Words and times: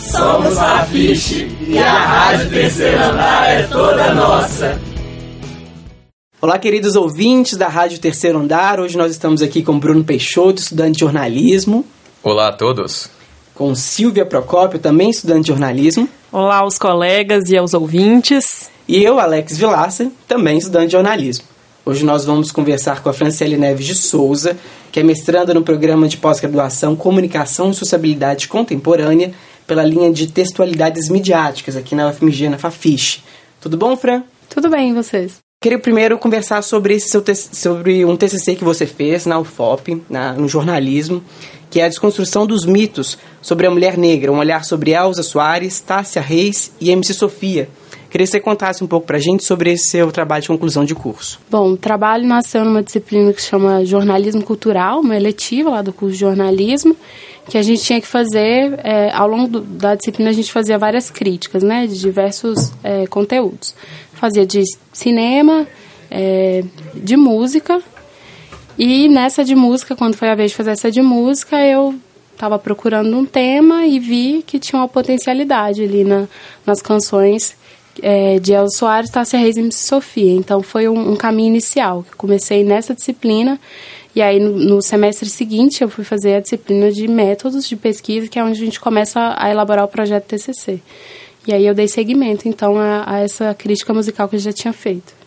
Somos 0.00 0.56
Rafiche 0.56 1.46
e 1.68 1.76
a 1.76 1.92
Rádio 1.92 2.48
Terceiro 2.48 3.04
Andar 3.04 3.50
é 3.50 3.62
toda 3.64 4.14
nossa. 4.14 4.80
Olá, 6.40 6.58
queridos 6.58 6.96
ouvintes 6.96 7.58
da 7.58 7.68
Rádio 7.68 7.98
Terceiro 7.98 8.38
Andar. 8.38 8.80
Hoje 8.80 8.96
nós 8.96 9.12
estamos 9.12 9.42
aqui 9.42 9.62
com 9.62 9.78
Bruno 9.78 10.02
Peixoto, 10.02 10.62
estudante 10.62 10.94
de 10.94 11.00
jornalismo. 11.00 11.84
Olá 12.22 12.48
a 12.48 12.52
todos. 12.52 13.10
Com 13.54 13.74
Silvia 13.74 14.24
Procópio, 14.24 14.78
também 14.78 15.10
estudante 15.10 15.42
de 15.42 15.48
jornalismo. 15.48 16.08
Olá 16.32 16.60
aos 16.60 16.78
colegas 16.78 17.50
e 17.50 17.58
aos 17.58 17.74
ouvintes. 17.74 18.70
E 18.88 19.04
eu, 19.04 19.20
Alex 19.20 19.58
Vilaça, 19.58 20.10
também 20.26 20.56
estudante 20.56 20.86
de 20.86 20.92
jornalismo. 20.92 21.44
Hoje 21.84 22.06
nós 22.06 22.24
vamos 22.24 22.50
conversar 22.50 23.02
com 23.02 23.10
a 23.10 23.12
Franciele 23.12 23.58
Neves 23.58 23.86
de 23.86 23.94
Souza, 23.94 24.56
que 24.90 25.00
é 25.00 25.02
mestranda 25.02 25.52
no 25.52 25.62
programa 25.62 26.08
de 26.08 26.16
pós-graduação 26.16 26.96
Comunicação 26.96 27.70
e 27.70 27.74
Sociabilidade 27.74 28.48
Contemporânea 28.48 29.32
pela 29.70 29.84
linha 29.84 30.12
de 30.12 30.26
textualidades 30.26 31.08
midiáticas 31.08 31.76
aqui 31.76 31.94
na 31.94 32.08
UFMG, 32.08 32.48
na 32.48 32.58
Fafiche. 32.58 33.22
Tudo 33.60 33.76
bom, 33.76 33.96
Fran? 33.96 34.24
Tudo 34.48 34.68
bem, 34.68 34.90
e 34.90 34.92
vocês? 34.92 35.38
Queria 35.62 35.78
primeiro 35.78 36.18
conversar 36.18 36.60
sobre, 36.62 36.94
esse 36.94 37.08
seu 37.08 37.22
sobre 37.52 38.04
um 38.04 38.16
TCC 38.16 38.56
que 38.56 38.64
você 38.64 38.84
fez 38.84 39.26
na 39.26 39.38
UFOP, 39.38 40.02
na, 40.10 40.32
no 40.32 40.48
jornalismo, 40.48 41.22
que 41.70 41.78
é 41.78 41.84
a 41.84 41.88
desconstrução 41.88 42.48
dos 42.48 42.66
mitos 42.66 43.16
sobre 43.40 43.64
a 43.64 43.70
mulher 43.70 43.96
negra, 43.96 44.32
um 44.32 44.38
olhar 44.38 44.64
sobre 44.64 44.90
Elza 44.90 45.22
Soares, 45.22 45.78
Tássia 45.78 46.20
Reis 46.20 46.72
e 46.80 46.90
MC 46.90 47.14
Sofia. 47.14 47.68
Queria 48.10 48.26
que 48.26 48.32
você 48.32 48.40
contasse 48.40 48.82
um 48.82 48.88
pouco 48.88 49.06
pra 49.06 49.18
gente 49.18 49.44
sobre 49.44 49.70
esse 49.70 49.90
seu 49.90 50.10
trabalho 50.10 50.42
de 50.42 50.48
conclusão 50.48 50.84
de 50.84 50.96
curso. 50.96 51.40
Bom, 51.48 51.72
o 51.72 51.76
trabalho 51.76 52.26
nasceu 52.26 52.64
numa 52.64 52.82
disciplina 52.82 53.32
que 53.32 53.40
chama 53.40 53.84
Jornalismo 53.84 54.42
Cultural, 54.42 55.00
uma 55.00 55.16
eletiva 55.16 55.70
lá 55.70 55.80
do 55.80 55.92
curso 55.92 56.14
de 56.14 56.20
jornalismo, 56.20 56.96
que 57.48 57.56
a 57.56 57.62
gente 57.62 57.82
tinha 57.82 58.00
que 58.00 58.06
fazer, 58.08 58.80
é, 58.82 59.12
ao 59.12 59.28
longo 59.28 59.48
do, 59.48 59.60
da 59.60 59.94
disciplina, 59.94 60.30
a 60.30 60.32
gente 60.32 60.50
fazia 60.50 60.76
várias 60.76 61.08
críticas, 61.08 61.62
né, 61.62 61.86
de 61.86 61.98
diversos 61.98 62.72
é, 62.82 63.06
conteúdos. 63.06 63.74
Fazia 64.12 64.44
de 64.44 64.62
cinema, 64.92 65.66
é, 66.10 66.64
de 66.94 67.16
música, 67.16 67.80
e 68.76 69.08
nessa 69.08 69.44
de 69.44 69.54
música, 69.54 69.94
quando 69.94 70.16
foi 70.16 70.30
a 70.30 70.34
vez 70.34 70.50
de 70.50 70.56
fazer 70.56 70.70
essa 70.70 70.90
de 70.90 71.02
música, 71.02 71.60
eu 71.64 71.94
estava 72.32 72.58
procurando 72.58 73.14
um 73.14 73.26
tema 73.26 73.84
e 73.84 74.00
vi 74.00 74.42
que 74.46 74.58
tinha 74.58 74.80
uma 74.80 74.88
potencialidade 74.88 75.82
ali 75.84 76.02
na, 76.02 76.26
nas 76.64 76.80
canções 76.80 77.54
é, 78.02 78.38
de 78.38 78.52
Elza 78.52 78.76
Soares, 78.76 79.10
Tássia 79.10 79.38
Reis 79.38 79.56
e 79.56 79.62
Miss 79.62 79.86
Sofia. 79.86 80.32
Então 80.32 80.62
foi 80.62 80.88
um, 80.88 81.12
um 81.12 81.16
caminho 81.16 81.48
inicial. 81.48 82.04
Comecei 82.16 82.64
nessa 82.64 82.94
disciplina 82.94 83.58
e 84.14 84.20
aí, 84.20 84.40
no, 84.40 84.50
no, 84.56 84.82
semestre 84.82 85.28
seguinte, 85.28 85.82
eu 85.82 85.88
fui 85.88 86.04
fazer 86.04 86.34
a 86.34 86.40
disciplina 86.40 86.90
de 86.90 87.06
métodos 87.06 87.68
de 87.68 87.76
pesquisa, 87.76 88.26
que 88.26 88.38
é 88.38 88.44
onde 88.44 88.60
a 88.60 88.64
gente 88.64 88.80
começa 88.80 89.34
a 89.38 89.50
elaborar 89.50 89.84
o 89.84 89.88
projeto 89.88 90.26
TCC. 90.26 90.80
E 91.46 91.54
aí 91.54 91.64
eu 91.64 91.74
dei 91.74 91.86
seguimento, 91.86 92.48
então, 92.48 92.76
a, 92.76 93.04
a 93.06 93.20
essa 93.20 93.54
crítica 93.54 93.94
musical 93.94 94.28
que 94.28 94.36
eu 94.36 94.40
já 94.40 94.52
tinha 94.52 94.72
feito. 94.72 95.19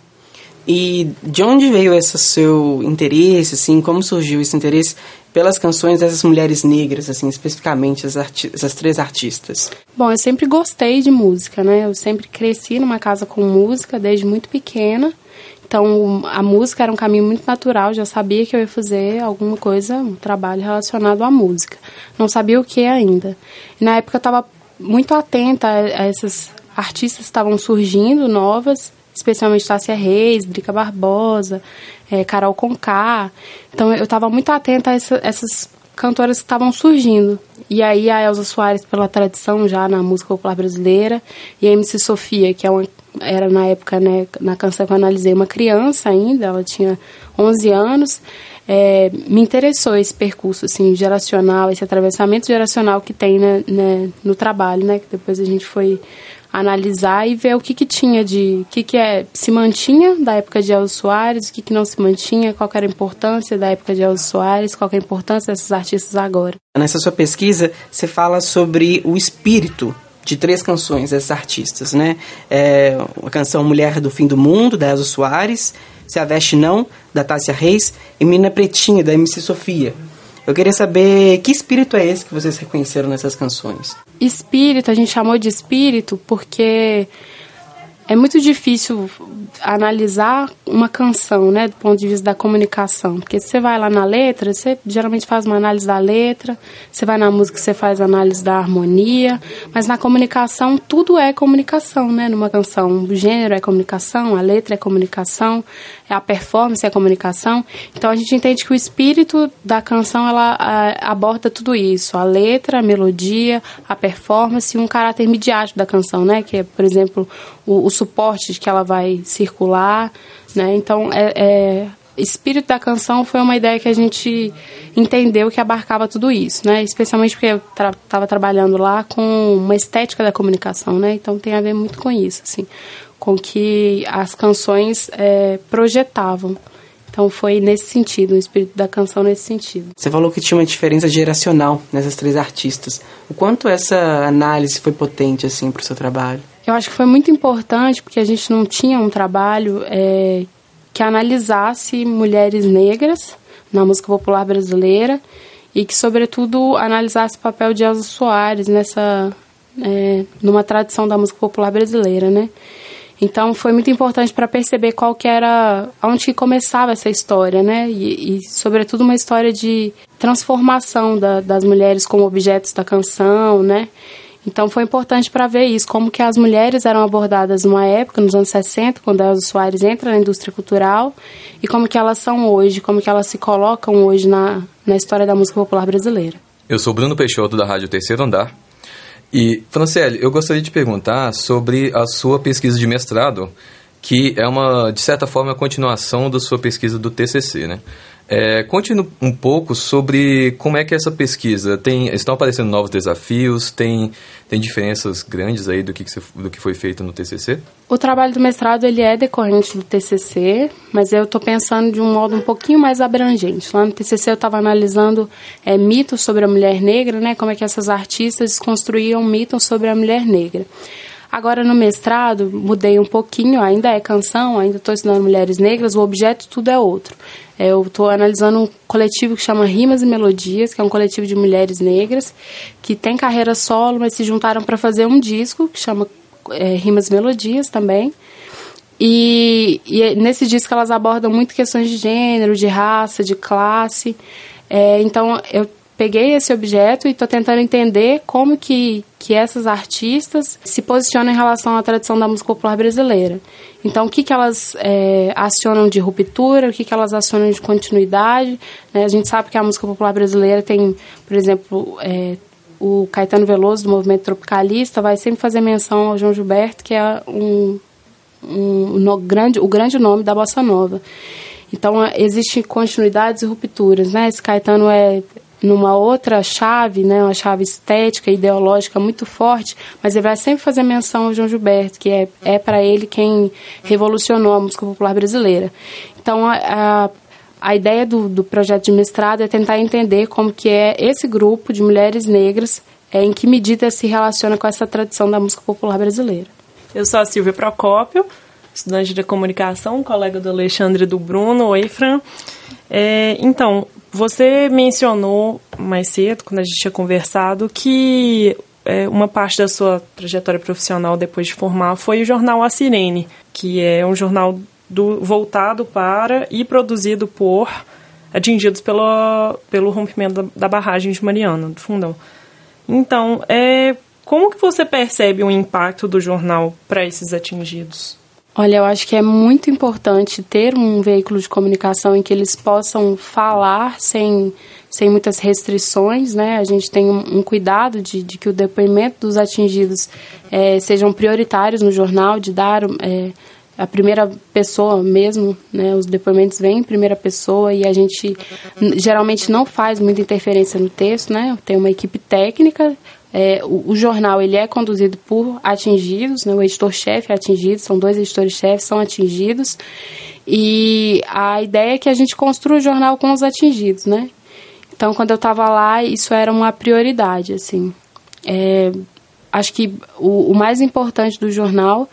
E 0.67 1.11
de 1.21 1.43
onde 1.43 1.69
veio 1.69 1.93
esse 1.93 2.17
seu 2.17 2.81
interesse, 2.83 3.55
assim, 3.55 3.81
como 3.81 4.01
surgiu 4.01 4.39
esse 4.39 4.55
interesse 4.55 4.95
pelas 5.33 5.57
canções 5.57 5.99
dessas 5.99 6.23
mulheres 6.23 6.63
negras, 6.63 7.09
assim, 7.09 7.27
especificamente 7.27 8.05
essas 8.05 8.73
três 8.73 8.99
artistas? 8.99 9.71
Bom, 9.97 10.11
eu 10.11 10.17
sempre 10.17 10.45
gostei 10.45 11.01
de 11.01 11.11
música, 11.11 11.63
né? 11.63 11.85
Eu 11.85 11.93
sempre 11.93 12.27
cresci 12.27 12.79
numa 12.79 12.99
casa 12.99 13.25
com 13.25 13.43
música 13.43 13.99
desde 13.99 14.25
muito 14.25 14.47
pequena. 14.47 15.11
Então, 15.65 16.21
a 16.25 16.43
música 16.43 16.83
era 16.83 16.91
um 16.91 16.95
caminho 16.95 17.23
muito 17.23 17.43
natural, 17.47 17.93
já 17.95 18.05
sabia 18.05 18.45
que 18.45 18.55
eu 18.55 18.59
ia 18.59 18.67
fazer 18.67 19.19
alguma 19.19 19.57
coisa, 19.57 19.95
um 19.95 20.13
trabalho 20.13 20.61
relacionado 20.61 21.23
à 21.23 21.31
música. 21.31 21.77
Não 22.17 22.27
sabia 22.27 22.59
o 22.61 22.63
que 22.63 22.85
ainda. 22.85 23.35
E 23.81 23.83
na 23.83 23.97
época 23.97 24.17
eu 24.17 24.19
estava 24.19 24.45
muito 24.79 25.15
atenta 25.15 25.67
a 25.67 26.05
essas 26.05 26.51
artistas 26.77 27.19
que 27.19 27.23
estavam 27.23 27.57
surgindo, 27.57 28.27
novas, 28.27 28.93
especialmente 29.13 29.65
Tássia 29.65 29.95
Reis, 29.95 30.45
Drica 30.45 30.71
Barbosa, 30.71 31.61
é, 32.11 32.23
Carol 32.23 32.53
Conká. 32.53 33.31
Então, 33.73 33.93
eu 33.93 34.03
estava 34.03 34.29
muito 34.29 34.49
atenta 34.49 34.91
a 34.91 34.93
essa, 34.93 35.19
essas 35.23 35.69
cantoras 35.95 36.37
que 36.37 36.43
estavam 36.43 36.71
surgindo. 36.71 37.39
E 37.69 37.81
aí 37.81 38.09
a 38.09 38.21
Elza 38.21 38.43
Soares, 38.43 38.85
pela 38.85 39.07
tradição 39.07 39.67
já 39.67 39.87
na 39.87 40.01
música 40.01 40.29
popular 40.29 40.55
brasileira, 40.55 41.21
e 41.61 41.67
a 41.67 41.71
MC 41.71 41.99
Sofia, 41.99 42.53
que 42.53 42.65
é 42.65 42.69
uma 42.69 42.83
era 43.21 43.49
na 43.49 43.67
época, 43.67 43.99
né, 43.99 44.27
na 44.39 44.55
canção 44.55 44.85
que 44.85 44.91
eu 44.91 44.97
analisei, 44.97 45.33
uma 45.33 45.45
criança 45.45 46.09
ainda, 46.09 46.47
ela 46.47 46.63
tinha 46.63 46.97
11 47.37 47.69
anos, 47.69 48.21
é, 48.67 49.11
me 49.27 49.41
interessou 49.41 49.95
esse 49.95 50.13
percurso, 50.13 50.65
assim, 50.65 50.95
geracional, 50.95 51.69
esse 51.69 51.83
atravessamento 51.83 52.47
geracional 52.47 53.01
que 53.01 53.13
tem 53.13 53.37
né, 53.37 53.63
né, 53.67 54.09
no 54.23 54.33
trabalho, 54.35 54.85
né, 54.85 54.99
que 54.99 55.05
depois 55.11 55.39
a 55.39 55.45
gente 55.45 55.65
foi 55.65 55.99
analisar 56.53 57.27
e 57.27 57.33
ver 57.33 57.55
o 57.55 57.59
que 57.59 57.73
que 57.73 57.83
tinha 57.85 58.23
de, 58.23 58.59
o 58.61 58.65
que 58.69 58.83
que 58.83 58.95
é, 58.95 59.25
se 59.33 59.49
mantinha 59.49 60.15
da 60.19 60.33
época 60.33 60.61
de 60.61 60.71
Elza 60.71 60.93
Soares, 60.93 61.49
o 61.49 61.53
que 61.53 61.63
que 61.63 61.73
não 61.73 61.83
se 61.83 61.99
mantinha, 61.99 62.53
qual 62.53 62.69
era 62.71 62.85
a 62.85 62.89
importância 62.89 63.57
da 63.57 63.71
época 63.71 63.95
de 63.95 64.03
Elza 64.03 64.23
Soares, 64.23 64.75
qual 64.75 64.87
é 64.93 64.95
a 64.95 64.99
importância 64.99 65.51
desses 65.51 65.71
artistas 65.71 66.15
agora. 66.15 66.55
Nessa 66.77 66.99
sua 66.99 67.11
pesquisa, 67.11 67.71
você 67.89 68.05
fala 68.05 68.39
sobre 68.39 69.01
o 69.03 69.17
espírito 69.17 69.95
de 70.23 70.37
três 70.37 70.61
canções 70.61 71.09
desses 71.09 71.31
artistas, 71.31 71.93
né? 71.93 72.17
É 72.49 72.97
a 73.25 73.29
canção 73.31 73.63
Mulher 73.63 73.99
do 73.99 74.11
Fim 74.11 74.27
do 74.27 74.37
Mundo, 74.37 74.77
da 74.77 74.89
Elza 74.89 75.03
Soares, 75.03 75.73
Se 76.07 76.19
a 76.19 76.25
Veste 76.25 76.55
Não, 76.55 76.85
da 77.11 77.23
Tássia 77.23 77.53
Reis, 77.53 77.95
e 78.19 78.25
Mina 78.25 78.51
Pretinha, 78.51 79.03
da 79.03 79.13
MC 79.13 79.41
Sofia. 79.41 79.93
Eu 80.45 80.53
queria 80.53 80.73
saber 80.73 81.39
que 81.39 81.51
espírito 81.51 81.95
é 81.95 82.05
esse 82.05 82.25
que 82.25 82.33
vocês 82.33 82.57
reconheceram 82.57 83.07
nessas 83.07 83.35
canções. 83.35 83.95
Espírito, 84.19 84.91
a 84.91 84.93
gente 84.93 85.11
chamou 85.11 85.37
de 85.37 85.47
espírito 85.47 86.19
porque 86.27 87.07
é 88.07 88.15
muito 88.15 88.39
difícil 88.39 89.09
analisar 89.61 90.49
uma 90.65 90.89
canção, 90.89 91.51
né, 91.51 91.67
do 91.67 91.75
ponto 91.75 91.97
de 91.97 92.07
vista 92.07 92.25
da 92.25 92.35
comunicação, 92.35 93.19
porque 93.19 93.39
você 93.39 93.59
vai 93.59 93.77
lá 93.79 93.89
na 93.89 94.03
letra, 94.03 94.53
você 94.53 94.77
geralmente 94.85 95.25
faz 95.25 95.45
uma 95.45 95.55
análise 95.55 95.87
da 95.87 95.97
letra, 95.97 96.57
você 96.91 97.05
vai 97.05 97.17
na 97.17 97.31
música, 97.31 97.57
você 97.57 97.73
faz 97.73 98.01
análise 98.01 98.43
da 98.43 98.57
harmonia, 98.57 99.39
mas 99.73 99.87
na 99.87 99.97
comunicação 99.97 100.77
tudo 100.77 101.17
é 101.17 101.31
comunicação, 101.31 102.11
né, 102.11 102.27
numa 102.27 102.49
canção, 102.49 103.03
o 103.03 103.15
gênero 103.15 103.53
é 103.53 103.59
comunicação, 103.59 104.35
a 104.35 104.41
letra 104.41 104.75
é 104.75 104.77
comunicação, 104.77 105.63
a 106.09 106.21
performance 106.21 106.85
é 106.85 106.89
comunicação. 106.89 107.65
Então 107.95 108.09
a 108.09 108.15
gente 108.15 108.35
entende 108.35 108.65
que 108.65 108.71
o 108.71 108.75
espírito 108.75 109.49
da 109.63 109.81
canção 109.81 110.27
ela 110.27 110.55
a, 110.59 111.11
aborda 111.11 111.49
tudo 111.49 111.75
isso, 111.75 112.17
a 112.17 112.23
letra, 112.23 112.79
a 112.79 112.81
melodia, 112.81 113.61
a 113.87 113.95
performance 113.95 114.77
e 114.77 114.79
um 114.79 114.87
caráter 114.87 115.27
midiático 115.27 115.79
da 115.79 115.85
canção, 115.85 116.25
né, 116.25 116.43
que 116.43 116.57
é, 116.57 116.63
por 116.63 116.83
exemplo, 116.85 117.27
o, 117.65 117.85
o 117.85 117.89
suporte 117.89 118.53
que 118.59 118.69
ela 118.69 118.83
vai 118.83 119.21
circular, 119.23 120.11
né? 120.55 120.75
Então, 120.75 121.11
é, 121.11 121.33
é, 121.35 121.87
espírito 122.17 122.67
da 122.67 122.79
canção 122.79 123.25
foi 123.25 123.41
uma 123.41 123.55
ideia 123.55 123.79
que 123.79 123.87
a 123.87 123.93
gente 123.93 124.53
entendeu 124.95 125.49
que 125.49 125.59
abarcava 125.59 126.07
tudo 126.07 126.31
isso, 126.31 126.61
né? 126.65 126.83
Especialmente 126.83 127.35
porque 127.35 127.47
eu 127.47 127.57
estava 127.57 127.95
tra 128.07 128.27
trabalhando 128.27 128.77
lá 128.77 129.03
com 129.03 129.55
uma 129.57 129.75
estética 129.75 130.23
da 130.23 130.31
comunicação, 130.31 130.99
né? 130.99 131.13
Então 131.13 131.39
tem 131.39 131.53
a 131.53 131.61
ver 131.61 131.73
muito 131.73 131.97
com 131.97 132.11
isso, 132.11 132.41
assim, 132.43 132.67
com 133.19 133.35
que 133.35 134.03
as 134.07 134.35
canções 134.35 135.09
é, 135.13 135.59
projetavam. 135.69 136.57
Então 137.09 137.29
foi 137.29 137.59
nesse 137.59 137.85
sentido, 137.85 138.33
o 138.33 138.37
espírito 138.37 138.75
da 138.75 138.87
canção 138.87 139.21
nesse 139.21 139.43
sentido. 139.43 139.89
Você 139.95 140.09
falou 140.09 140.31
que 140.31 140.41
tinha 140.41 140.57
uma 140.57 140.65
diferença 140.65 141.07
geracional 141.07 141.79
nessas 141.91 142.15
três 142.15 142.35
artistas. 142.35 143.01
O 143.29 143.35
quanto 143.35 143.67
essa 143.67 144.25
análise 144.25 144.79
foi 144.79 144.91
potente 144.91 145.45
assim 145.45 145.71
para 145.71 145.81
o 145.81 145.85
seu 145.85 145.95
trabalho? 145.95 146.41
Eu 146.65 146.73
acho 146.73 146.89
que 146.89 146.95
foi 146.95 147.05
muito 147.05 147.29
importante 147.29 148.01
porque 148.01 148.19
a 148.19 148.25
gente 148.25 148.49
não 148.51 148.65
tinha 148.65 148.99
um 148.99 149.09
trabalho 149.09 149.83
é, 149.85 150.45
que 150.93 151.03
analisasse 151.03 152.05
mulheres 152.05 152.65
negras 152.65 153.35
na 153.71 153.85
música 153.85 154.07
popular 154.07 154.45
brasileira 154.45 155.19
e 155.75 155.83
que, 155.83 155.95
sobretudo, 155.95 156.77
analisasse 156.77 157.35
o 157.35 157.39
papel 157.39 157.73
de 157.73 157.83
Elza 157.83 158.03
Soares 158.03 158.67
nessa 158.67 159.35
é, 159.81 160.25
numa 160.41 160.63
tradição 160.63 161.07
da 161.07 161.17
música 161.17 161.39
popular 161.39 161.71
brasileira, 161.71 162.29
né? 162.29 162.49
Então 163.21 163.53
foi 163.53 163.71
muito 163.71 163.89
importante 163.89 164.33
para 164.33 164.47
perceber 164.47 164.91
qual 164.91 165.15
que 165.15 165.27
era, 165.27 165.89
onde 166.01 166.25
que 166.25 166.33
começava 166.33 166.91
essa 166.91 167.09
história, 167.09 167.63
né? 167.63 167.89
E, 167.89 168.37
e 168.37 168.49
sobretudo 168.49 169.01
uma 169.01 169.15
história 169.15 169.51
de 169.51 169.93
transformação 170.19 171.17
da, 171.17 171.39
das 171.39 171.63
mulheres 171.63 172.05
como 172.05 172.23
objetos 172.23 172.73
da 172.73 172.83
canção, 172.83 173.63
né? 173.63 173.87
Então 174.45 174.69
foi 174.69 174.83
importante 174.83 175.31
para 175.31 175.47
ver 175.47 175.65
isso, 175.65 175.87
como 175.87 176.11
que 176.11 176.21
as 176.21 176.35
mulheres 176.35 176.85
eram 176.85 177.01
abordadas 177.01 177.63
numa 177.63 177.85
época, 177.85 178.21
nos 178.21 178.35
anos 178.35 178.49
60, 178.49 179.01
quando 179.01 179.21
a 179.21 179.27
Elza 179.27 179.47
Soares 179.47 179.81
entra 179.81 180.11
na 180.11 180.17
indústria 180.17 180.51
cultural, 180.51 181.13
e 181.61 181.67
como 181.67 181.87
que 181.87 181.97
elas 181.97 182.17
são 182.17 182.49
hoje, 182.51 182.81
como 182.81 183.01
que 183.01 183.09
elas 183.09 183.27
se 183.27 183.37
colocam 183.37 184.05
hoje 184.05 184.27
na, 184.27 184.61
na 184.85 184.95
história 184.95 185.25
da 185.25 185.33
música 185.33 185.59
popular 185.59 185.85
brasileira. 185.85 186.37
Eu 186.67 186.77
sou 186.77 186.93
Bruno 186.93 187.15
Peixoto, 187.15 187.55
da 187.55 187.65
Rádio 187.65 187.87
Terceiro 187.87 188.23
Andar. 188.23 188.53
E, 189.31 189.63
Franciele, 189.69 190.19
eu 190.21 190.29
gostaria 190.29 190.61
de 190.61 190.69
perguntar 190.69 191.33
sobre 191.33 191.91
a 191.95 192.05
sua 192.05 192.37
pesquisa 192.37 192.77
de 192.77 192.85
mestrado, 192.85 193.49
que 194.01 194.35
é 194.37 194.47
uma, 194.47 194.91
de 194.91 195.01
certa 195.01 195.25
forma, 195.25 195.53
a 195.53 195.55
continuação 195.55 196.29
da 196.29 196.39
sua 196.39 196.59
pesquisa 196.59 196.99
do 196.99 197.09
TCC, 197.09 197.65
né? 197.65 197.79
É, 198.27 198.63
conte 198.63 198.93
um 199.21 199.31
pouco 199.35 199.75
sobre 199.75 200.51
como 200.57 200.77
é 200.77 200.85
que 200.85 200.95
essa 200.95 201.11
pesquisa 201.11 201.77
tem 201.77 202.07
estão 202.07 202.35
aparecendo 202.35 202.69
novos 202.69 202.89
desafios, 202.89 203.69
tem 203.69 204.11
tem 204.53 204.59
diferenças 204.59 205.23
grandes 205.23 205.67
aí 205.67 205.81
do 205.81 205.91
que, 205.91 206.05
do 206.35 206.47
que 206.47 206.59
foi 206.59 206.75
feito 206.75 207.03
no 207.03 207.11
TCC? 207.11 207.59
O 207.89 207.97
trabalho 207.97 208.33
do 208.33 208.39
mestrado 208.39 208.83
ele 208.83 209.01
é 209.01 209.17
decorrente 209.17 209.75
do 209.75 209.83
TCC, 209.83 210.69
mas 210.91 211.11
eu 211.11 211.23
estou 211.23 211.41
pensando 211.41 211.91
de 211.91 211.99
um 211.99 212.13
modo 212.13 212.35
um 212.35 212.41
pouquinho 212.41 212.77
mais 212.77 213.01
abrangente. 213.01 213.75
Lá 213.75 213.83
no 213.83 213.91
TCC 213.91 214.29
eu 214.29 214.35
estava 214.35 214.57
analisando 214.57 215.27
é, 215.65 215.75
mitos 215.75 216.21
sobre 216.21 216.45
a 216.45 216.47
mulher 216.47 216.81
negra, 216.81 217.19
né? 217.19 217.33
Como 217.33 217.49
é 217.49 217.55
que 217.55 217.63
essas 217.63 217.89
artistas 217.89 218.59
construíam 218.59 219.23
mitos 219.23 219.63
sobre 219.63 219.89
a 219.89 219.95
mulher 219.95 220.23
negra. 220.23 220.67
Agora 221.33 221.63
no 221.63 221.73
mestrado 221.73 222.47
mudei 222.53 222.99
um 222.99 223.05
pouquinho, 223.05 223.59
ainda 223.59 223.89
é 223.89 223.99
canção, 223.99 224.59
ainda 224.59 224.77
estou 224.77 224.93
estudando 224.93 225.23
mulheres 225.23 225.57
negras, 225.57 225.95
o 225.95 225.99
objeto 225.99 226.47
tudo 226.47 226.69
é 226.69 226.77
outro. 226.77 227.15
É, 227.57 227.69
eu 227.69 227.81
estou 227.81 228.07
analisando 228.07 228.59
um 228.59 228.69
coletivo 228.87 229.35
que 229.35 229.41
chama 229.41 229.65
Rimas 229.65 230.03
e 230.03 230.05
Melodias, 230.05 230.75
que 230.75 230.81
é 230.81 230.83
um 230.83 230.89
coletivo 230.89 231.25
de 231.25 231.35
mulheres 231.35 231.79
negras 231.79 232.31
que 232.83 232.93
tem 232.93 233.17
carreira 233.17 233.55
solo, 233.55 233.99
mas 233.99 234.13
se 234.13 234.23
juntaram 234.23 234.61
para 234.61 234.77
fazer 234.77 235.07
um 235.07 235.19
disco 235.19 235.67
que 235.67 235.79
chama 235.79 236.07
é, 236.51 236.75
Rimas 236.75 237.07
e 237.07 237.13
Melodias 237.13 237.67
também. 237.67 238.13
E, 238.99 239.81
e, 239.87 240.13
nesse 240.13 240.45
disco 240.45 240.71
elas 240.71 240.91
abordam 240.91 241.31
muito 241.31 241.55
questões 241.55 241.89
de 241.89 241.97
gênero, 241.97 242.55
de 242.55 242.67
raça, 242.67 243.23
de 243.23 243.33
classe. 243.33 244.15
É, 244.69 245.01
então 245.01 245.41
eu 245.51 245.67
peguei 245.97 246.33
esse 246.33 246.53
objeto 246.53 247.07
e 247.07 247.11
estou 247.11 247.27
tentando 247.27 247.59
entender 247.59 248.21
como 248.25 248.57
que, 248.57 249.03
que 249.19 249.33
essas 249.33 249.67
artistas 249.67 250.59
se 250.63 250.81
posicionam 250.81 251.31
em 251.31 251.35
relação 251.35 251.77
à 251.77 251.83
tradição 251.83 252.17
da 252.17 252.27
música 252.27 252.47
popular 252.47 252.75
brasileira. 252.75 253.39
Então, 253.85 254.05
o 254.05 254.09
que, 254.09 254.23
que 254.23 254.31
elas 254.31 254.75
é, 254.79 255.33
acionam 255.35 255.89
de 255.89 255.99
ruptura, 255.99 256.69
o 256.69 256.73
que, 256.73 256.83
que 256.83 256.93
elas 256.93 257.13
acionam 257.13 257.49
de 257.49 257.61
continuidade. 257.61 258.59
Né? 258.93 259.03
A 259.03 259.07
gente 259.07 259.27
sabe 259.27 259.49
que 259.49 259.57
a 259.57 259.63
música 259.63 259.85
popular 259.85 260.13
brasileira 260.13 260.61
tem, 260.61 260.95
por 261.27 261.35
exemplo, 261.35 261.97
é, 262.01 262.37
o 262.79 263.07
Caetano 263.11 263.45
Veloso, 263.45 263.83
do 263.83 263.89
movimento 263.89 264.23
tropicalista, 264.23 265.01
vai 265.01 265.17
sempre 265.17 265.39
fazer 265.39 265.61
menção 265.61 266.09
ao 266.09 266.17
João 266.17 266.33
Gilberto, 266.33 266.83
que 266.83 266.93
é 266.93 267.21
um, 267.27 267.79
um, 268.41 269.11
um 269.11 269.21
grande, 269.21 269.59
o 269.59 269.67
grande 269.67 269.99
nome 269.99 270.23
da 270.23 270.33
bossa 270.33 270.63
nova. 270.63 271.01
Então, 271.71 272.05
existem 272.15 272.61
continuidades 272.61 273.41
e 273.41 273.45
rupturas, 273.45 274.13
né? 274.13 274.27
Esse 274.27 274.41
Caetano 274.41 274.89
é 274.89 275.23
numa 275.63 275.95
outra 275.95 276.43
chave, 276.43 277.03
né, 277.03 277.23
uma 277.23 277.33
chave 277.33 277.63
estética, 277.63 278.29
ideológica 278.29 278.99
muito 278.99 279.25
forte, 279.25 279.77
mas 280.03 280.13
ele 280.13 280.23
vai 280.23 280.35
sempre 280.35 280.61
fazer 280.61 280.83
menção 280.83 281.27
ao 281.27 281.33
João 281.33 281.47
Gilberto, 281.47 281.97
que 281.97 282.09
é, 282.09 282.27
é 282.43 282.59
para 282.59 282.83
ele 282.83 283.07
quem 283.07 283.49
revolucionou 283.81 284.53
a 284.53 284.59
música 284.59 284.85
popular 284.85 285.13
brasileira. 285.15 285.71
Então, 286.21 286.45
a, 286.45 286.55
a, 286.55 287.09
a 287.61 287.75
ideia 287.75 288.05
do, 288.05 288.27
do 288.27 288.43
projeto 288.43 288.83
de 288.83 288.91
mestrado 288.91 289.41
é 289.41 289.47
tentar 289.47 289.79
entender 289.79 290.27
como 290.27 290.51
que 290.51 290.67
é 290.67 290.97
esse 290.99 291.27
grupo 291.27 291.71
de 291.71 291.81
mulheres 291.81 292.25
negras, 292.25 292.81
é, 293.09 293.23
em 293.23 293.31
que 293.31 293.47
medida 293.47 293.89
se 293.89 294.05
relaciona 294.05 294.57
com 294.57 294.67
essa 294.67 294.85
tradição 294.85 295.31
da 295.31 295.39
música 295.39 295.61
popular 295.65 295.97
brasileira. 295.97 296.47
Eu 296.93 297.05
sou 297.05 297.21
a 297.21 297.25
Silvia 297.25 297.53
Procópio, 297.53 298.25
estudante 298.75 299.13
de 299.13 299.23
comunicação, 299.23 300.03
colega 300.03 300.41
do 300.41 300.49
Alexandre 300.49 301.05
do 301.05 301.17
Bruno. 301.17 301.67
Oi, 301.67 301.87
Fran. 301.87 302.19
É, 302.89 303.37
então, 303.39 303.87
você 304.13 304.69
mencionou 304.69 305.59
mais 305.77 306.09
cedo, 306.09 306.43
quando 306.43 306.59
a 306.59 306.63
gente 306.63 306.79
tinha 306.79 306.91
conversado, 306.91 307.67
que 307.67 308.55
é, 308.85 309.07
uma 309.09 309.27
parte 309.27 309.57
da 309.57 309.67
sua 309.67 310.01
trajetória 310.15 310.59
profissional 310.59 311.17
depois 311.17 311.47
de 311.47 311.53
formar 311.53 311.95
foi 311.95 312.21
o 312.21 312.25
jornal 312.25 312.61
A 312.61 312.69
Sirene, 312.69 313.27
que 313.51 313.81
é 313.81 314.05
um 314.05 314.15
jornal 314.15 314.59
do, 314.87 315.19
voltado 315.19 315.83
para 315.83 316.47
e 316.51 316.63
produzido 316.63 317.27
por 317.27 317.69
atingidos 318.31 318.81
pelo, 318.81 319.59
pelo 319.69 319.89
rompimento 319.89 320.43
da, 320.43 320.49
da 320.55 320.67
barragem 320.67 321.11
de 321.11 321.25
Mariana, 321.25 321.69
do 321.69 321.79
Fundão. 321.79 322.15
Então, 322.87 323.43
é, 323.49 323.95
como 324.25 324.51
que 324.51 324.61
você 324.61 324.85
percebe 324.85 325.43
o 325.43 325.49
impacto 325.49 326.07
do 326.07 326.21
jornal 326.21 326.75
para 326.87 327.05
esses 327.05 327.33
atingidos? 327.33 328.17
Olha, 328.55 328.77
eu 328.77 328.85
acho 328.85 329.07
que 329.07 329.15
é 329.15 329.21
muito 329.21 329.71
importante 329.71 330.43
ter 330.43 330.75
um 330.77 331.01
veículo 331.01 331.39
de 331.39 331.49
comunicação 331.49 332.15
em 332.15 332.21
que 332.21 332.31
eles 332.31 332.55
possam 332.55 333.17
falar 333.17 333.99
sem, 333.99 334.53
sem 334.91 335.09
muitas 335.09 335.39
restrições, 335.39 336.35
né? 336.35 336.57
A 336.57 336.63
gente 336.63 336.91
tem 336.91 337.05
um, 337.05 337.39
um 337.39 337.41
cuidado 337.41 337.99
de, 337.99 338.21
de, 338.21 338.37
que 338.37 338.47
o 338.47 338.53
depoimento 338.53 339.25
dos 339.25 339.37
atingidos 339.37 340.07
é, 340.51 340.79
sejam 340.79 341.11
prioritários 341.11 341.81
no 341.81 341.91
jornal, 341.91 342.39
de 342.39 342.53
dar 342.53 342.83
é, 343.01 343.31
a 343.75 343.87
primeira 343.87 344.29
pessoa 344.53 345.01
mesmo, 345.01 345.57
né? 345.71 345.95
Os 345.95 346.05
depoimentos 346.05 346.59
vêm 346.59 346.77
em 346.77 346.83
primeira 346.83 347.15
pessoa 347.15 347.73
e 347.73 347.87
a 347.87 347.91
gente 347.91 348.37
geralmente 348.97 349.51
não 349.51 349.65
faz 349.65 349.99
muita 349.99 350.21
interferência 350.21 350.79
no 350.79 350.91
texto, 350.91 351.33
né? 351.33 351.57
Tem 351.65 351.75
uma 351.75 351.89
equipe 351.89 352.19
técnica 352.19 352.95
é, 353.33 353.61
o, 353.63 353.83
o, 353.87 353.95
jornal 353.95 354.39
ele 354.39 354.55
é 354.55 354.67
conduzido 354.67 355.17
por 355.17 355.59
atingidos, 355.63 356.45
né? 356.45 356.53
o 356.53 356.61
editor-chefe 356.61 357.31
é 357.31 357.35
atingido, 357.35 357.79
são 357.79 357.97
dois 357.97 358.15
editores-chefes, 358.15 358.85
são 358.85 358.99
atingidos. 358.99 359.75
E 360.45 361.21
a 361.27 361.61
ideia 361.63 361.95
é 361.95 361.97
que 361.97 362.09
a 362.09 362.13
gente 362.13 362.35
construa 362.35 362.77
o 362.77 362.81
jornal 362.81 363.17
com 363.17 363.31
os 363.33 363.41
atingidos, 363.41 364.05
né? 364.05 364.29
Então, 364.95 365.13
quando 365.13 365.31
eu 365.31 365.35
estava 365.35 365.67
lá, 365.67 366.03
isso 366.03 366.33
era 366.33 366.51
uma 366.51 366.71
prioridade, 366.71 367.53
assim. 367.53 367.93
É, 368.45 368.91
acho 369.51 369.73
que 369.73 369.95
o, 370.19 370.51
o 370.51 370.53
mais 370.53 370.79
importante 370.79 371.39
do 371.39 371.49
jornal 371.49 372.07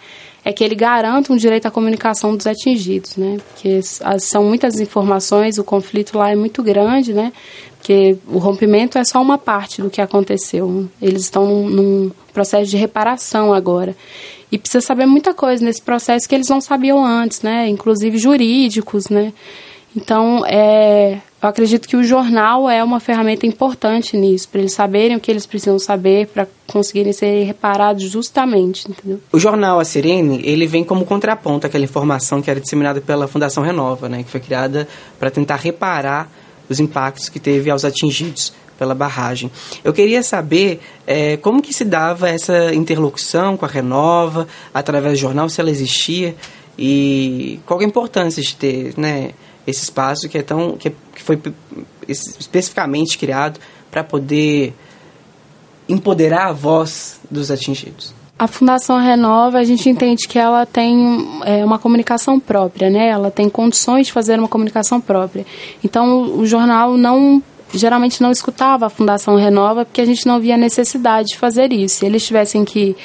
é 0.45 0.53
que 0.53 0.65
ele 0.65 0.75
garanta 0.75 1.33
um 1.33 1.37
direito 1.37 1.67
à 1.67 1.71
comunicação 1.71 2.35
dos 2.35 2.47
atingidos, 2.47 3.17
né? 3.17 3.37
Porque 3.49 3.81
são 4.19 4.45
muitas 4.45 4.81
informações, 4.81 5.59
o 5.59 5.65
conflito 5.65 6.17
lá 6.17 6.31
é 6.31 6.37
muito 6.37 6.63
grande, 6.63 7.13
né? 7.13 7.33
Porque 7.81 8.19
o 8.29 8.37
rompimento 8.37 8.99
é 8.99 9.05
só 9.05 9.23
uma 9.23 9.39
parte 9.39 9.81
do 9.81 9.89
que 9.89 10.03
aconteceu. 10.03 10.87
Eles 11.01 11.23
estão 11.23 11.47
num, 11.47 11.69
num 11.71 12.11
processo 12.33 12.71
de 12.71 12.77
reparação 12.77 13.55
agora. 13.55 13.97
E 14.53 14.59
precisa 14.59 14.85
saber 14.85 15.07
muita 15.07 15.33
coisa 15.33 15.65
nesse 15.65 15.81
processo 15.81 16.29
que 16.29 16.35
eles 16.35 16.49
não 16.49 16.61
sabiam 16.61 17.03
antes, 17.05 17.41
né? 17.41 17.69
Inclusive 17.69 18.19
jurídicos, 18.19 19.09
né? 19.09 19.33
Então, 19.97 20.45
é, 20.47 21.19
eu 21.43 21.49
acredito 21.49 21.89
que 21.89 21.97
o 21.97 22.05
jornal 22.05 22.69
é 22.69 22.85
uma 22.85 23.01
ferramenta 23.01 23.47
importante 23.47 24.17
nisso, 24.17 24.49
para 24.49 24.61
eles 24.61 24.75
saberem 24.75 25.17
o 25.17 25.21
que 25.21 25.31
eles 25.31 25.47
precisam 25.47 25.79
saber 25.79 26.27
para 26.29 26.47
conseguirem 26.67 27.13
ser 27.13 27.45
reparados 27.45 28.05
justamente, 28.05 28.89
entendeu? 28.89 29.21
O 29.33 29.39
jornal 29.39 29.81
A 29.81 29.85
Sirene, 29.85 30.43
ele 30.45 30.67
vem 30.67 30.85
como 30.85 31.05
contraponto 31.05 31.67
àquela 31.67 31.83
informação 31.83 32.41
que 32.43 32.51
era 32.51 32.61
disseminada 32.61 33.01
pela 33.01 33.27
Fundação 33.27 33.65
Renova, 33.65 34.09
né, 34.09 34.23
que 34.23 34.31
foi 34.31 34.41
criada 34.41 34.87
para 35.19 35.31
tentar 35.31 35.57
reparar 35.57 36.31
os 36.71 36.81
impactos 36.81 37.29
que 37.29 37.41
teve 37.41 37.69
aos 37.69 37.85
atingidos 37.85 38.53
pela 38.79 38.95
barragem. 38.95 39.51
Eu 39.85 39.93
queria 39.93 40.23
saber 40.23 40.81
é, 41.07 41.37
como 41.37 41.61
que 41.61 41.75
se 41.75 41.85
dava 41.85 42.31
essa 42.31 42.73
interlocução 42.73 43.57
com 43.57 43.67
a 43.67 43.69
Renova, 43.69 44.49
através 44.73 45.15
do 45.15 45.21
jornal, 45.21 45.51
se 45.51 45.61
ela 45.61 45.71
existia, 45.71 46.35
e 46.79 47.61
qual 47.67 47.81
a 47.81 47.85
importância 47.85 48.43
de 48.43 48.57
ter, 48.57 48.95
né, 48.97 49.33
esse 49.67 49.83
espaço 49.83 50.29
que 50.29 50.39
é 50.39 50.43
tão 50.43 50.79
que, 50.79 50.91
que 50.91 51.23
foi 51.23 51.39
especificamente 52.09 53.19
criado 53.19 53.61
para 53.91 54.03
poder 54.03 54.73
empoderar 55.89 56.47
a 56.47 56.53
voz 56.53 57.21
dos 57.31 57.51
atingidos. 57.51 58.15
A 58.41 58.47
Fundação 58.47 58.99
Renova, 58.99 59.59
a 59.59 59.65
gente 59.65 59.87
entende 59.91 60.27
que 60.27 60.39
ela 60.39 60.65
tem 60.65 61.29
é, 61.45 61.63
uma 61.63 61.79
comunicação 61.79 62.41
própria, 62.41 62.89
né? 62.89 63.09
Ela 63.11 63.31
tem 63.31 63.51
condições 63.51 64.07
de 64.07 64.15
fazer 64.15 64.39
uma 64.39 64.49
comunicação 64.49 64.99
própria. 64.99 65.45
Então, 65.85 66.39
o 66.39 66.47
jornal 66.47 66.97
não 66.97 67.43
geralmente 67.71 68.23
não 68.23 68.31
escutava 68.31 68.87
a 68.87 68.89
Fundação 68.89 69.37
Renova 69.37 69.85
porque 69.85 70.01
a 70.01 70.07
gente 70.07 70.27
não 70.27 70.41
via 70.41 70.57
necessidade 70.57 71.29
de 71.29 71.37
fazer 71.37 71.71
isso. 71.71 71.97
Se 71.97 72.07
eles 72.07 72.27
tivessem 72.27 72.65
que, 72.65 72.97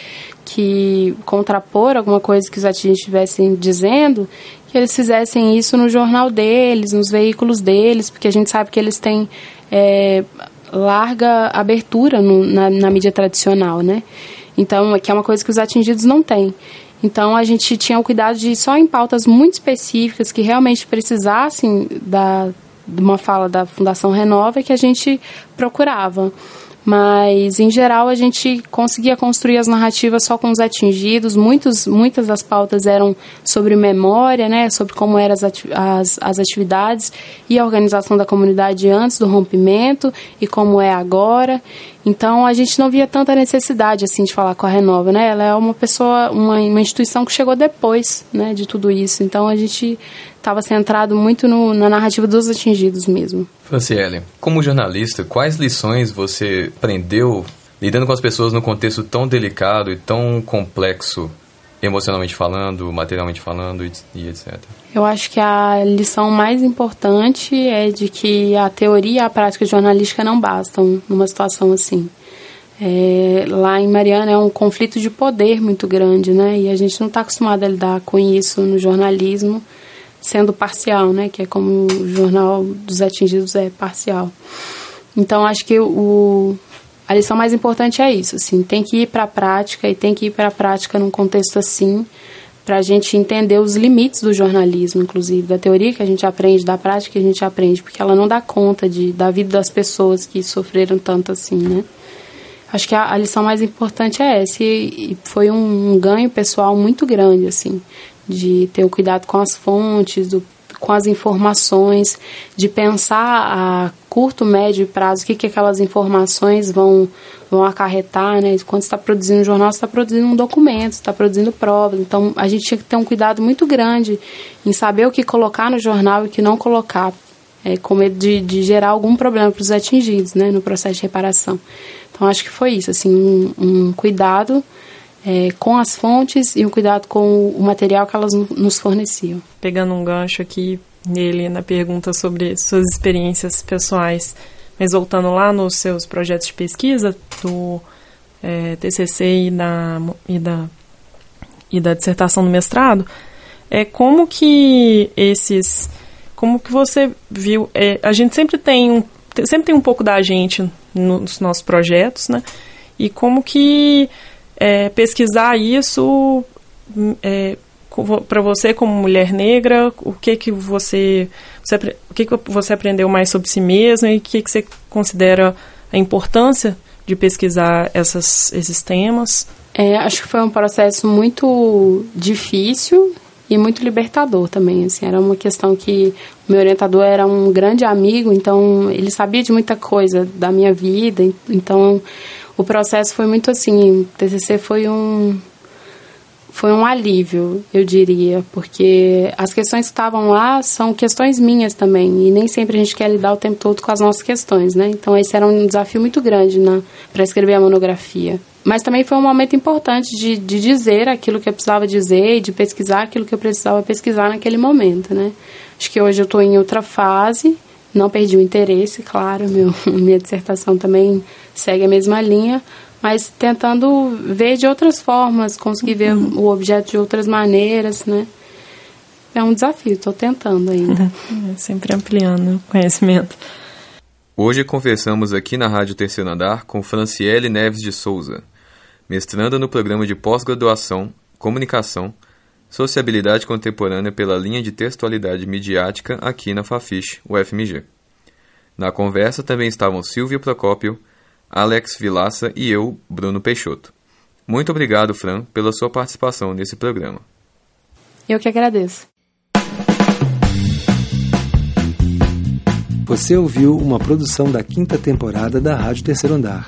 que 0.45 1.13
contrapor 1.25 1.97
alguma 1.97 2.21
coisa 2.21 2.49
que 2.49 2.57
os 2.57 2.63
atingidos 2.63 2.99
estivessem 2.99 3.55
dizendo, 3.55 4.29
que 4.71 4.77
eles 4.77 4.95
fizessem 4.95 5.57
isso 5.57 5.75
no 5.75 5.89
jornal 5.89 6.31
deles, 6.31 6.93
nos 6.93 7.11
veículos 7.11 7.59
deles, 7.59 8.09
porque 8.09 8.29
a 8.29 8.31
gente 8.31 8.49
sabe 8.49 8.71
que 8.71 8.79
eles 8.79 8.99
têm 8.99 9.27
é, 9.69 10.23
larga 10.71 11.47
abertura 11.47 12.21
no, 12.21 12.45
na, 12.45 12.69
na 12.69 12.89
mídia 12.89 13.11
tradicional, 13.11 13.81
né? 13.81 14.01
Então, 14.57 14.97
que 15.00 15.12
é 15.12 15.13
uma 15.13 15.24
coisa 15.24 15.43
que 15.43 15.50
os 15.50 15.57
atingidos 15.57 16.05
não 16.05 16.24
têm. 16.24 16.53
Então, 17.03 17.35
a 17.35 17.43
gente 17.43 17.77
tinha 17.77 18.00
o 18.00 18.03
cuidado 18.03 18.38
de 18.38 18.55
só 18.55 18.77
em 18.77 18.88
pautas 18.88 19.27
muito 19.27 19.53
específicas 19.53 20.31
que 20.31 20.41
realmente 20.41 20.88
precisassem 20.88 21.88
da, 22.01 22.50
de 22.88 23.01
uma 23.01 23.17
fala 23.17 23.50
da 23.50 23.65
Fundação 23.65 24.12
Renova 24.12 24.63
que 24.63 24.74
a 24.74 24.77
gente 24.77 25.19
procurava. 25.55 26.31
Mas, 26.85 27.59
em 27.59 27.71
geral, 27.71 28.07
a 28.07 28.13
gente 28.13 28.63
conseguia 28.69 29.17
construir 29.17 29.57
as 29.57 29.65
narrativas 29.65 30.23
só 30.23 30.37
com 30.37 30.51
os 30.51 30.59
atingidos. 30.59 31.35
Muitos, 31.35 31.87
muitas 31.87 32.27
das 32.27 32.43
pautas 32.43 32.85
eram 32.85 33.15
sobre 33.43 33.75
memória, 33.75 34.47
né, 34.47 34.69
sobre 34.69 34.93
como 34.93 35.17
eram 35.17 35.33
as, 35.33 35.43
ati 35.43 35.67
as, 35.73 36.19
as 36.21 36.37
atividades 36.37 37.11
e 37.49 37.57
a 37.57 37.65
organização 37.65 38.15
da 38.15 38.23
comunidade 38.23 38.87
antes 38.87 39.17
do 39.17 39.25
rompimento 39.25 40.13
e 40.39 40.45
como 40.45 40.79
é 40.79 40.93
agora. 40.93 41.59
Então, 42.05 42.45
a 42.45 42.53
gente 42.53 42.77
não 42.77 42.87
via 42.91 43.07
tanta 43.07 43.33
necessidade 43.33 44.05
assim 44.05 44.23
de 44.23 44.31
falar 44.31 44.53
com 44.53 44.67
a 44.67 44.69
Renova, 44.69 45.11
né? 45.11 45.27
Ela 45.27 45.43
é 45.43 45.55
uma 45.55 45.73
pessoa, 45.73 46.29
uma, 46.29 46.59
uma 46.59 46.79
instituição 46.79 47.25
que 47.25 47.31
chegou 47.31 47.55
depois, 47.55 48.23
né, 48.31 48.53
de 48.53 48.67
tudo 48.67 48.91
isso. 48.91 49.23
Então, 49.23 49.47
a 49.47 49.55
gente 49.55 49.97
estava 50.45 50.61
centrado 50.61 51.15
muito 51.15 51.47
no, 51.47 51.73
na 51.73 51.89
narrativa 51.89 52.27
dos 52.27 52.47
atingidos 52.47 53.07
mesmo. 53.07 53.47
Franciele, 53.63 54.21
como 54.39 54.61
jornalista, 54.61 55.23
quais 55.23 55.55
lições 55.55 56.11
você 56.11 56.71
aprendeu 56.77 57.43
lidando 57.81 58.05
com 58.05 58.13
as 58.13 58.21
pessoas 58.21 58.53
num 58.53 58.61
contexto 58.61 59.03
tão 59.03 59.27
delicado 59.27 59.91
e 59.91 59.97
tão 59.97 60.41
complexo, 60.41 61.31
emocionalmente 61.81 62.35
falando, 62.35 62.91
materialmente 62.93 63.41
falando 63.41 63.83
e, 63.83 63.91
e 64.13 64.29
etc? 64.29 64.59
Eu 64.93 65.03
acho 65.03 65.31
que 65.31 65.39
a 65.39 65.83
lição 65.83 66.29
mais 66.29 66.61
importante 66.61 67.55
é 67.67 67.89
de 67.89 68.07
que 68.07 68.55
a 68.55 68.69
teoria 68.69 69.15
e 69.15 69.19
a 69.19 69.29
prática 69.29 69.65
jornalística 69.65 70.23
não 70.23 70.39
bastam 70.39 71.01
numa 71.09 71.27
situação 71.27 71.73
assim. 71.73 72.07
É, 72.79 73.45
lá 73.47 73.79
em 73.79 73.87
Mariana 73.87 74.31
é 74.31 74.37
um 74.37 74.49
conflito 74.49 74.99
de 74.99 75.09
poder 75.09 75.59
muito 75.59 75.87
grande, 75.87 76.33
né? 76.33 76.59
E 76.59 76.69
a 76.69 76.75
gente 76.75 76.99
não 76.99 77.07
está 77.07 77.21
acostumado 77.21 77.63
a 77.63 77.67
lidar 77.67 78.01
com 78.01 78.19
isso 78.19 78.61
no 78.61 78.77
jornalismo 78.77 79.63
sendo 80.25 80.51
parcial, 80.51 81.13
né? 81.13 81.29
Que 81.29 81.44
é 81.44 81.46
como 81.46 81.86
o 81.86 82.08
jornal 82.08 82.63
dos 82.63 83.01
atingidos 83.01 83.55
é 83.55 83.70
parcial. 83.70 84.32
Então 85.15 85.46
acho 85.46 85.63
que 85.65 85.79
o 85.79 86.58
a 87.08 87.13
lição 87.13 87.38
mais 87.38 87.53
importante 87.53 88.01
é 88.01 88.12
isso, 88.12 88.36
assim, 88.36 88.63
tem 88.63 88.82
que 88.82 89.03
ir 89.03 89.08
para 89.08 89.24
a 89.24 89.27
prática 89.27 89.88
e 89.88 89.94
tem 89.94 90.15
que 90.15 90.25
ir 90.25 90.32
para 90.32 90.48
a 90.48 90.51
prática 90.51 90.98
num 90.98 91.12
contexto 91.12 91.60
assim, 91.60 92.03
para 92.65 92.77
a 92.77 92.82
gente 92.82 93.15
entender 93.15 93.60
os 93.60 93.75
limites 93.75 94.24
do 94.24 94.34
jornalismo, 94.34 95.03
inclusive 95.03 95.46
da 95.46 95.60
teoria 95.60 95.94
que 95.94 96.01
a 96.01 96.05
gente 96.05 96.25
aprende, 96.25 96.65
da 96.65 96.79
prática 96.79 97.13
que 97.13 97.20
a 97.20 97.22
gente 97.22 97.46
aprende, 97.46 97.84
porque 97.84 98.01
ela 98.01 98.15
não 98.15 98.27
dá 98.27 98.41
conta 98.41 98.89
de 98.89 99.13
da 99.13 99.29
vida 99.29 99.50
das 99.50 99.70
pessoas 99.70 100.25
que 100.25 100.41
sofreram 100.41 100.98
tanto 100.98 101.32
assim, 101.32 101.58
né? 101.58 101.84
Acho 102.74 102.88
que 102.88 102.96
a, 102.96 103.13
a 103.13 103.17
lição 103.17 103.44
mais 103.44 103.62
importante 103.62 104.24
é 104.24 104.41
essa 104.41 104.63
e, 104.63 105.12
e 105.12 105.17
foi 105.24 105.51
um, 105.51 105.94
um 105.94 106.00
ganho 106.00 106.29
pessoal 106.29 106.75
muito 106.75 107.05
grande, 107.05 107.46
assim, 107.46 107.79
de 108.27 108.70
ter 108.74 108.84
o 108.84 108.89
cuidado 108.89 109.25
com 109.25 109.38
as 109.38 109.55
fontes, 109.55 110.27
do, 110.29 110.44
com 110.79 110.91
as 110.91 111.05
informações, 111.05 112.17
de 112.55 112.67
pensar 112.67 113.17
a 113.17 113.91
curto, 114.10 114.46
médio 114.46 114.88
prazo 114.88 115.24
o 115.24 115.25
que, 115.25 115.36
que 115.36 115.48
aquelas 115.48 115.79
informações 115.79 116.72
vão, 116.72 117.08
vão 117.50 117.63
acarretar. 117.63 118.41
Né? 118.41 118.55
Quando 118.65 118.84
está 118.84 118.98
produzindo 118.98 119.41
um 119.41 119.44
jornal, 119.44 119.70
está 119.70 119.88
produzindo 119.88 120.25
um 120.25 120.36
documento, 120.36 120.94
está 120.94 121.12
produzindo 121.12 121.51
provas. 121.51 122.00
Então, 122.00 122.32
a 122.36 122.48
gente 122.48 122.65
tinha 122.65 122.77
que 122.77 122.84
ter 122.84 122.96
um 122.96 123.03
cuidado 123.03 123.41
muito 123.41 123.65
grande 123.65 124.20
em 124.65 124.72
saber 124.72 125.05
o 125.08 125.12
que 125.12 125.24
colocar 125.24 125.70
no 125.70 125.79
jornal 125.79 126.24
e 126.24 126.27
o 126.27 126.32
que 126.32 126.41
não 126.41 126.55
colocar, 126.55 127.12
é, 127.63 127.77
com 127.77 127.96
medo 127.96 128.15
de, 128.15 128.39
de 128.41 128.63
gerar 128.63 128.89
algum 128.89 129.15
problema 129.15 129.51
para 129.51 129.62
os 129.62 129.72
atingidos 129.72 130.34
né, 130.34 130.51
no 130.51 130.62
processo 130.62 130.96
de 130.96 131.01
reparação. 131.01 131.60
Então, 132.12 132.27
acho 132.27 132.44
que 132.44 132.50
foi 132.50 132.72
isso, 132.72 132.91
assim, 132.91 133.13
um, 133.13 133.53
um 133.58 133.91
cuidado 133.91 134.63
é, 135.25 135.50
com 135.58 135.77
as 135.77 135.96
fontes 135.96 136.55
e 136.55 136.65
um 136.65 136.70
cuidado 136.70 137.08
com 137.08 137.50
o 137.50 137.62
material 137.63 138.05
que 138.05 138.15
elas 138.15 138.32
nos 138.34 138.79
forneciam. 138.79 139.41
Pegando 139.60 139.94
um 139.94 140.03
gancho 140.03 140.41
aqui 140.41 140.79
nele 141.08 141.50
na 141.50 141.63
pergunta 141.63 142.13
sobre 142.13 142.55
suas 142.58 142.86
experiências 142.91 143.62
pessoais, 143.62 144.36
mas 144.79 144.91
voltando 144.91 145.34
lá 145.34 145.51
nos 145.51 145.75
seus 145.75 146.05
projetos 146.05 146.48
de 146.48 146.53
pesquisa 146.53 147.15
do 147.41 147.82
é, 148.44 148.75
TCC 148.75 149.48
e 149.48 149.51
da, 149.51 150.01
e, 150.27 150.39
da, 150.39 150.65
e 151.72 151.79
da 151.79 151.94
dissertação 151.96 152.44
do 152.44 152.50
mestrado, 152.50 153.05
é 153.70 153.84
como 153.84 154.27
que 154.27 155.10
esses, 155.17 155.89
como 156.36 156.60
que 156.60 156.72
você 156.72 157.12
viu, 157.29 157.70
é, 157.74 158.00
a 158.03 158.13
gente 158.13 158.36
sempre 158.36 158.60
tem 158.60 158.91
um, 158.91 159.03
sempre 159.46 159.67
tem 159.67 159.75
um 159.75 159.82
pouco 159.82 160.03
da 160.03 160.22
gente 160.22 160.70
nos 160.94 161.39
nossos 161.39 161.63
projetos, 161.63 162.29
né? 162.29 162.44
E 162.98 163.10
como 163.10 163.44
que 163.44 164.10
é, 164.57 164.89
pesquisar 164.89 165.57
isso 165.57 166.43
é, 167.21 167.57
para 168.27 168.41
você 168.41 168.74
como 168.74 168.93
mulher 168.93 169.31
negra, 169.31 169.91
o 169.97 170.13
que 170.13 170.35
que 170.35 170.51
você, 170.51 171.29
você 171.63 171.95
o 172.09 172.13
que 172.13 172.25
que 172.25 172.51
você 172.51 172.74
aprendeu 172.74 173.07
mais 173.07 173.29
sobre 173.29 173.50
si 173.50 173.62
mesma 173.62 174.09
e 174.09 174.17
o 174.17 174.21
que 174.21 174.41
que 174.41 174.51
você 174.51 174.65
considera 174.89 175.55
a 175.91 175.97
importância 175.97 176.77
de 177.05 177.15
pesquisar 177.15 177.89
essas, 177.93 178.51
esses 178.53 178.81
temas? 178.81 179.47
É, 179.74 179.97
acho 179.97 180.24
que 180.24 180.27
foi 180.27 180.41
um 180.41 180.50
processo 180.50 181.07
muito 181.07 182.05
difícil 182.15 183.13
e 183.50 183.57
muito 183.57 183.83
libertador 183.83 184.50
também. 184.50 184.85
Assim, 184.85 185.05
era 185.05 185.19
uma 185.19 185.35
questão 185.35 185.75
que 185.75 186.13
meu 186.47 186.59
orientador 186.59 187.03
era 187.03 187.25
um 187.25 187.51
grande 187.51 187.85
amigo, 187.85 188.33
então 188.33 188.89
ele 188.91 189.12
sabia 189.12 189.43
de 189.43 189.51
muita 189.51 189.75
coisa 189.75 190.27
da 190.35 190.51
minha 190.51 190.74
vida. 190.74 191.24
Então 191.50 192.01
o 192.57 192.63
processo 192.63 193.13
foi 193.13 193.25
muito 193.27 193.51
assim, 193.51 194.07
TCC 194.17 194.57
foi 194.57 194.88
um 194.88 195.39
foi 196.55 196.71
um 196.71 196.85
alívio, 196.85 197.62
eu 197.74 197.83
diria, 197.83 198.41
porque 198.53 199.29
as 199.38 199.53
questões 199.53 199.88
que 199.88 199.91
estavam 199.91 200.29
lá 200.29 200.62
são 200.62 200.93
questões 200.93 201.38
minhas 201.38 201.74
também, 201.74 202.29
e 202.29 202.31
nem 202.31 202.47
sempre 202.47 202.77
a 202.77 202.79
gente 202.79 202.95
quer 202.95 203.09
lidar 203.09 203.33
o 203.33 203.35
tempo 203.35 203.57
todo 203.57 203.81
com 203.81 203.91
as 203.91 204.00
nossas 204.00 204.24
questões, 204.24 204.74
né? 204.74 204.88
Então 204.89 205.17
esse 205.17 205.35
era 205.35 205.45
um 205.45 205.67
desafio 205.67 206.00
muito 206.00 206.21
grande 206.21 206.57
para 207.12 207.24
escrever 207.24 207.55
a 207.55 207.59
monografia. 207.59 208.39
Mas 208.63 208.81
também 208.81 209.03
foi 209.03 209.17
um 209.17 209.21
momento 209.21 209.53
importante 209.53 210.15
de, 210.17 210.38
de 210.38 210.62
dizer 210.62 211.09
aquilo 211.09 211.41
que 211.41 211.50
eu 211.50 211.53
precisava 211.53 211.85
dizer 211.85 212.38
e 212.38 212.39
de 212.39 212.53
pesquisar 212.53 213.01
aquilo 213.01 213.25
que 213.25 213.33
eu 213.33 213.38
precisava 213.38 213.83
pesquisar 213.83 214.29
naquele 214.29 214.57
momento, 214.57 215.13
né? 215.13 215.33
Acho 215.77 215.91
que 215.91 216.01
hoje 216.01 216.21
eu 216.21 216.25
estou 216.25 216.41
em 216.41 216.57
outra 216.57 216.81
fase, 216.81 217.57
não 217.97 218.09
perdi 218.09 218.37
o 218.37 218.41
interesse, 218.41 219.01
claro, 219.01 219.49
meu, 219.49 219.73
minha 219.87 220.19
dissertação 220.19 220.77
também 220.77 221.23
segue 221.53 221.85
a 221.85 221.87
mesma 221.87 222.21
linha, 222.21 222.61
mas 223.01 223.29
tentando 223.29 224.09
ver 224.33 224.57
de 224.57 224.67
outras 224.67 225.01
formas, 225.01 225.57
conseguir 225.57 225.95
ver 225.95 226.15
uhum. 226.15 226.39
o 226.39 226.51
objeto 226.51 226.91
de 226.91 226.97
outras 226.97 227.27
maneiras, 227.27 228.05
né? 228.05 228.27
É 229.33 229.43
um 229.43 229.53
desafio, 229.53 229.93
estou 229.93 230.13
tentando 230.13 230.71
ainda. 230.71 231.11
Uhum. 231.29 231.53
É 231.53 231.57
sempre 231.57 231.93
ampliando 231.93 232.55
o 232.55 232.59
conhecimento. 232.69 233.35
Hoje 234.37 234.63
conversamos 234.63 235.33
aqui 235.33 235.57
na 235.57 235.67
Rádio 235.67 235.95
Terceiro 235.95 236.29
Andar 236.29 236.65
com 236.65 236.81
Franciele 236.83 237.49
Neves 237.49 237.79
de 237.79 237.91
Souza, 237.91 238.43
mestranda 239.09 239.57
no 239.57 239.69
programa 239.69 240.05
de 240.05 240.15
pós-graduação 240.15 241.13
Comunicação 241.37 242.13
Sociabilidade 242.75 243.48
Contemporânea 243.48 244.12
pela 244.12 244.36
linha 244.36 244.62
de 244.62 244.70
textualidade 244.70 245.48
midiática 245.48 246.15
aqui 246.15 246.53
na 246.53 246.62
Fafiche, 246.62 247.22
UFMG. 247.25 247.86
Na 248.77 248.91
conversa 248.91 249.41
também 249.41 249.70
estavam 249.70 250.03
Silvia 250.03 250.38
Procópio, 250.38 251.00
Alex 251.50 251.96
Vilaça 251.98 252.51
e 252.53 252.70
eu, 252.70 253.00
Bruno 253.10 253.39
Peixoto. 253.39 253.94
Muito 254.46 254.74
obrigado, 254.74 255.13
Fran, 255.13 255.46
pela 255.53 255.72
sua 255.72 255.89
participação 255.89 256.53
nesse 256.53 256.75
programa. 256.75 257.22
Eu 258.27 258.41
que 258.41 258.50
agradeço. 258.50 259.08
Você 263.05 263.38
ouviu 263.38 263.77
uma 263.77 264.00
produção 264.00 264.51
da 264.51 264.62
quinta 264.62 264.98
temporada 264.98 265.62
da 265.62 265.77
Rádio 265.77 266.03
Terceiro 266.03 266.36
Andar. 266.36 266.67